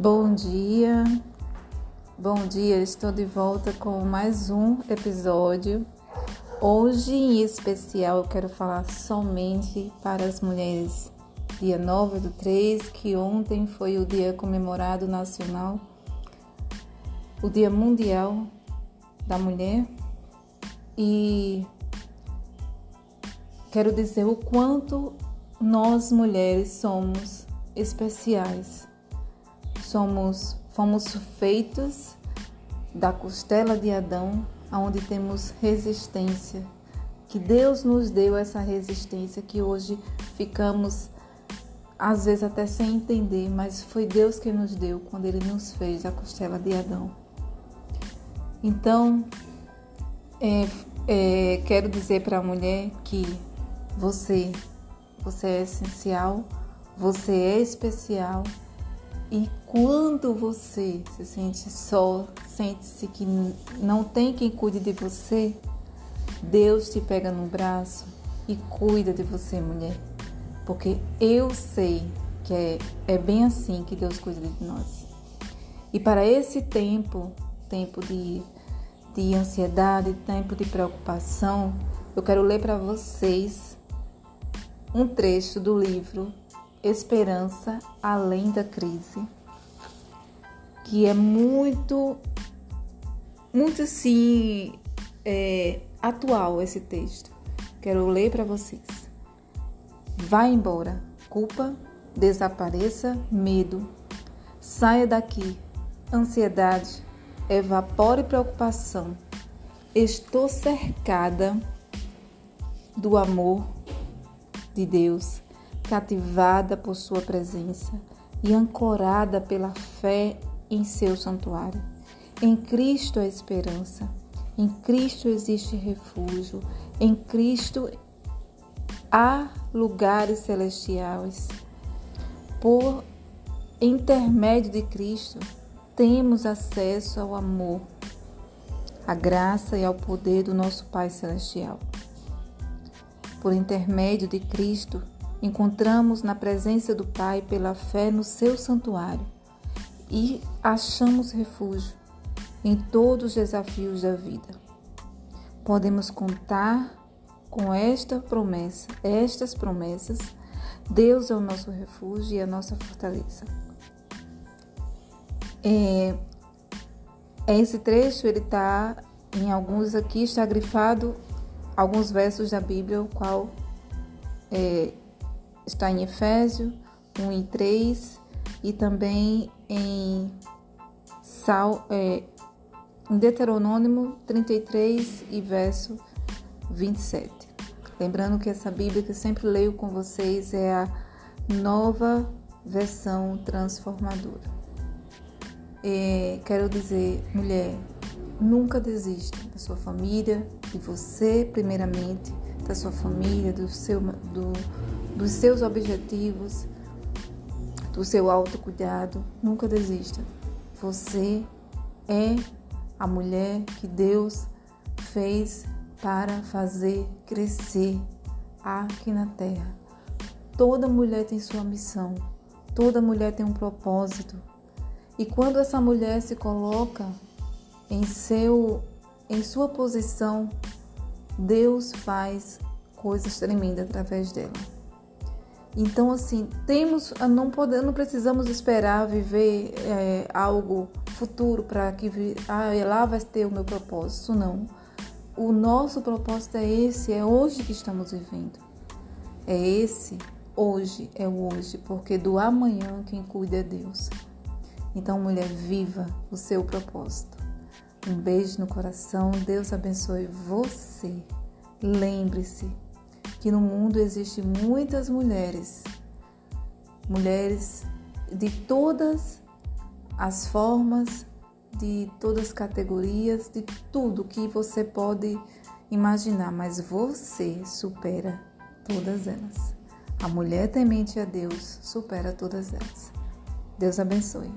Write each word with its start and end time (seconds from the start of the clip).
Bom 0.00 0.32
dia, 0.32 1.02
bom 2.16 2.46
dia, 2.46 2.76
estou 2.76 3.10
de 3.10 3.24
volta 3.24 3.72
com 3.72 4.04
mais 4.04 4.48
um 4.48 4.78
episódio. 4.88 5.84
Hoje 6.60 7.12
em 7.12 7.42
especial 7.42 8.18
eu 8.18 8.22
quero 8.22 8.48
falar 8.48 8.84
somente 8.84 9.92
para 10.00 10.24
as 10.24 10.40
mulheres. 10.40 11.10
Dia 11.58 11.78
9 11.78 12.20
do 12.20 12.30
3, 12.30 12.90
que 12.90 13.16
ontem 13.16 13.66
foi 13.66 13.98
o 13.98 14.06
dia 14.06 14.32
comemorado 14.32 15.08
nacional, 15.08 15.80
o 17.42 17.50
Dia 17.50 17.68
Mundial 17.68 18.46
da 19.26 19.36
Mulher. 19.36 19.84
E 20.96 21.66
quero 23.72 23.92
dizer 23.92 24.24
o 24.24 24.36
quanto 24.36 25.12
nós 25.60 26.12
mulheres 26.12 26.68
somos 26.68 27.48
especiais 27.74 28.87
Somos, 29.88 30.54
fomos 30.72 31.16
feitos 31.38 32.14
da 32.94 33.10
costela 33.10 33.74
de 33.74 33.90
Adão, 33.90 34.46
onde 34.70 35.00
temos 35.00 35.54
resistência. 35.62 36.62
Que 37.26 37.38
Deus 37.38 37.84
nos 37.84 38.10
deu 38.10 38.36
essa 38.36 38.60
resistência 38.60 39.40
que 39.40 39.62
hoje 39.62 39.98
ficamos 40.36 41.08
às 41.98 42.26
vezes 42.26 42.44
até 42.44 42.66
sem 42.66 42.96
entender, 42.96 43.48
mas 43.48 43.82
foi 43.82 44.04
Deus 44.04 44.38
que 44.38 44.52
nos 44.52 44.74
deu 44.74 45.00
quando 45.10 45.24
Ele 45.24 45.42
nos 45.42 45.72
fez 45.72 46.04
a 46.04 46.12
costela 46.12 46.58
de 46.58 46.74
Adão. 46.74 47.10
Então, 48.62 49.24
é, 50.38 50.68
é, 51.06 51.62
quero 51.64 51.88
dizer 51.88 52.24
para 52.24 52.36
a 52.36 52.42
mulher 52.42 52.90
que 53.04 53.24
você, 53.96 54.52
você 55.20 55.46
é 55.46 55.62
essencial, 55.62 56.44
você 56.94 57.32
é 57.32 57.58
especial 57.58 58.42
e 59.30 59.48
quando 59.66 60.34
você 60.34 61.02
se 61.16 61.24
sente 61.26 61.70
só, 61.70 62.26
sente-se 62.46 63.06
que 63.08 63.26
não 63.78 64.02
tem 64.02 64.32
quem 64.32 64.50
cuide 64.50 64.80
de 64.80 64.92
você, 64.92 65.54
Deus 66.42 66.88
te 66.90 67.00
pega 67.00 67.30
no 67.30 67.46
braço 67.46 68.06
e 68.46 68.56
cuida 68.56 69.12
de 69.12 69.22
você, 69.22 69.60
mulher. 69.60 69.96
Porque 70.64 70.96
eu 71.20 71.54
sei 71.54 72.02
que 72.44 72.54
é, 72.54 72.78
é 73.06 73.18
bem 73.18 73.44
assim 73.44 73.84
que 73.84 73.94
Deus 73.94 74.18
cuida 74.18 74.40
de 74.40 74.64
nós. 74.64 75.06
E 75.92 76.00
para 76.00 76.26
esse 76.26 76.62
tempo, 76.62 77.32
tempo 77.68 78.00
de, 78.00 78.42
de 79.14 79.34
ansiedade, 79.34 80.14
tempo 80.26 80.56
de 80.56 80.64
preocupação, 80.64 81.74
eu 82.16 82.22
quero 82.22 82.42
ler 82.42 82.60
para 82.60 82.78
vocês 82.78 83.76
um 84.94 85.06
trecho 85.06 85.60
do 85.60 85.78
livro 85.78 86.32
Esperança 86.82 87.80
Além 88.00 88.52
da 88.52 88.62
Crise, 88.62 89.26
que 90.84 91.06
é 91.06 91.12
muito, 91.12 92.16
muito 93.52 93.82
assim, 93.82 94.78
é, 95.24 95.80
atual 96.00 96.62
esse 96.62 96.80
texto. 96.80 97.30
Quero 97.82 98.06
ler 98.06 98.30
para 98.30 98.44
vocês. 98.44 99.10
Vá 100.16 100.46
embora, 100.46 101.02
culpa, 101.28 101.74
desapareça, 102.16 103.18
medo. 103.30 103.88
Saia 104.60 105.06
daqui, 105.06 105.58
ansiedade, 106.12 107.02
evapore 107.48 108.22
preocupação. 108.22 109.16
Estou 109.94 110.48
cercada 110.48 111.58
do 112.96 113.16
amor 113.16 113.66
de 114.74 114.86
Deus 114.86 115.42
cativada 115.88 116.76
por 116.76 116.94
Sua 116.94 117.20
presença 117.20 117.92
e 118.42 118.52
ancorada 118.52 119.40
pela 119.40 119.70
fé 119.70 120.38
em 120.70 120.84
seu 120.84 121.16
santuário. 121.16 121.82
Em 122.42 122.54
Cristo 122.54 123.18
a 123.18 123.26
esperança, 123.26 124.08
em 124.56 124.68
Cristo 124.68 125.28
existe 125.28 125.74
refúgio, 125.76 126.60
em 127.00 127.14
Cristo 127.14 127.90
há 129.10 129.48
lugares 129.72 130.40
celestiais. 130.40 131.48
Por 132.60 133.02
intermédio 133.80 134.70
de 134.70 134.82
Cristo, 134.82 135.38
temos 135.96 136.44
acesso 136.44 137.20
ao 137.20 137.34
amor, 137.34 137.80
à 139.06 139.14
graça 139.14 139.78
e 139.78 139.84
ao 139.84 139.94
poder 139.94 140.42
do 140.42 140.52
nosso 140.52 140.84
Pai 140.86 141.08
Celestial. 141.08 141.78
Por 143.40 143.52
intermédio 143.52 144.28
de 144.28 144.40
Cristo, 144.40 145.02
encontramos 145.40 146.22
na 146.22 146.34
presença 146.34 146.94
do 146.94 147.06
Pai 147.06 147.42
pela 147.42 147.74
fé 147.74 148.10
no 148.10 148.24
seu 148.24 148.56
santuário 148.56 149.24
e 150.10 150.40
achamos 150.62 151.32
refúgio 151.32 151.94
em 152.64 152.76
todos 152.76 153.26
os 153.26 153.34
desafios 153.34 154.02
da 154.02 154.14
vida. 154.14 154.48
Podemos 155.64 156.10
contar 156.10 156.94
com 157.50 157.72
esta 157.72 158.20
promessa, 158.20 158.88
estas 159.02 159.54
promessas. 159.54 160.18
Deus 160.90 161.30
é 161.30 161.34
o 161.34 161.40
nosso 161.40 161.70
refúgio 161.70 162.36
e 162.36 162.40
a 162.40 162.46
nossa 162.46 162.74
fortaleza. 162.76 163.44
É, 165.62 166.16
esse 167.46 167.78
trecho 167.78 168.26
ele 168.26 168.38
está 168.38 168.96
em 169.36 169.50
alguns 169.50 169.94
aqui 169.94 170.22
está 170.22 170.46
grifado 170.46 171.14
alguns 171.76 172.10
versos 172.10 172.50
da 172.50 172.60
Bíblia, 172.60 173.02
o 173.02 173.06
qual 173.06 173.50
é, 174.50 174.92
está 175.68 175.90
em 175.90 176.02
Efésio 176.02 176.72
1 177.18 177.32
e 177.32 177.42
3 177.44 178.20
e 178.64 178.72
também 178.72 179.50
em, 179.68 180.32
Sal, 181.22 181.86
é, 181.90 182.24
Deuteronômio 183.10 184.16
33 184.26 185.24
e 185.30 185.40
verso 185.40 185.96
27. 186.70 187.30
Lembrando 188.00 188.38
que 188.38 188.48
essa 188.48 188.70
Bíblia 188.70 189.02
que 189.02 189.10
eu 189.10 189.14
sempre 189.14 189.46
leio 189.46 189.72
com 189.74 189.88
vocês 189.88 190.54
é 190.54 190.72
a 190.72 190.88
nova 191.48 192.28
versão 192.64 193.38
transformadora. 193.44 194.58
É, 195.82 196.40
quero 196.44 196.68
dizer, 196.68 197.22
mulher, 197.34 197.74
nunca 198.40 198.80
desista 198.80 199.38
da 199.52 199.58
sua 199.58 199.76
família, 199.76 200.46
de 200.70 200.78
você 200.78 201.48
primeiramente, 201.52 202.32
da 202.66 202.74
sua 202.74 202.92
família, 202.92 203.52
do 203.52 203.68
seu, 203.68 204.00
do, 204.00 204.52
dos 205.16 205.30
seus 205.32 205.62
objetivos, 205.62 206.66
do 207.92 208.04
seu 208.04 208.30
autocuidado. 208.30 209.24
Nunca 209.42 209.66
desista. 209.66 210.20
Você 210.80 211.44
é 212.08 212.36
a 212.98 213.06
mulher 213.06 213.62
que 213.80 213.86
Deus 213.86 214.46
fez 215.12 215.66
para 216.00 216.42
fazer 216.42 217.06
crescer 217.26 218.00
aqui 218.62 219.12
na 219.12 219.26
terra. 219.26 219.74
Toda 220.56 220.88
mulher 220.88 221.24
tem 221.24 221.38
sua 221.38 221.62
missão, 221.62 222.14
toda 222.74 223.00
mulher 223.00 223.32
tem 223.32 223.44
um 223.44 223.52
propósito. 223.52 224.36
E 225.18 225.26
quando 225.26 225.58
essa 225.58 225.80
mulher 225.80 226.20
se 226.22 226.36
coloca 226.36 227.06
em 227.90 228.04
seu 228.04 228.82
em 229.30 229.42
sua 229.42 229.68
posição, 229.68 230.48
Deus 231.38 231.92
faz 231.92 232.58
coisas 232.96 233.38
tremendas 233.38 233.88
através 233.88 234.32
dela. 234.32 234.52
Então, 235.80 236.10
assim, 236.10 236.48
temos, 236.66 237.14
não 237.30 237.52
podemos, 237.52 237.86
não 237.86 237.92
precisamos 237.92 238.48
esperar 238.48 239.06
viver 239.06 239.72
é, 239.86 240.28
algo 240.34 240.88
futuro 241.10 241.62
para 241.62 241.92
que 241.92 242.10
ah, 242.48 242.72
lá 242.84 243.06
vai 243.06 243.20
ter 243.20 243.46
o 243.46 243.50
meu 243.50 243.62
propósito. 243.62 244.34
Não. 244.34 244.66
O 245.36 245.52
nosso 245.52 246.00
propósito 246.00 246.56
é 246.56 246.68
esse, 246.68 247.12
é 247.12 247.24
hoje 247.24 247.62
que 247.62 247.70
estamos 247.70 248.10
vivendo. 248.10 248.58
É 249.46 249.56
esse, 249.56 250.18
hoje, 250.56 251.08
é 251.14 251.28
o 251.28 251.46
hoje, 251.46 251.78
porque 251.78 252.18
do 252.18 252.40
amanhã 252.40 253.04
quem 253.06 253.22
cuida 253.22 253.58
é 253.58 253.62
Deus. 253.62 254.10
Então, 254.96 255.20
mulher, 255.20 255.46
viva 255.46 256.08
o 256.28 256.36
seu 256.36 256.64
propósito. 256.64 257.38
Um 258.08 258.16
beijo 258.16 258.58
no 258.58 258.66
coração, 258.66 259.30
Deus 259.46 259.72
abençoe 259.72 260.26
você. 260.26 261.22
Lembre-se, 261.80 262.68
que 263.48 263.52
no 263.52 263.62
mundo 263.62 263.98
existem 263.98 264.44
muitas 264.44 265.08
mulheres, 265.08 265.82
mulheres 267.08 267.86
de 268.30 268.50
todas 268.50 269.40
as 270.18 270.48
formas, 270.48 271.24
de 271.78 272.10
todas 272.20 272.48
as 272.48 272.52
categorias, 272.52 273.48
de 273.48 273.62
tudo 273.90 274.22
que 274.22 274.46
você 274.48 274.84
pode 274.84 275.40
imaginar, 275.90 276.52
mas 276.52 276.78
você 276.78 277.64
supera 277.64 278.38
todas 278.86 279.26
elas. 279.26 279.74
A 280.22 280.28
mulher 280.28 280.70
temente 280.70 281.18
a 281.18 281.24
Deus 281.24 281.78
supera 281.80 282.34
todas 282.34 282.74
elas. 282.74 283.10
Deus 283.78 283.98
abençoe. 283.98 284.52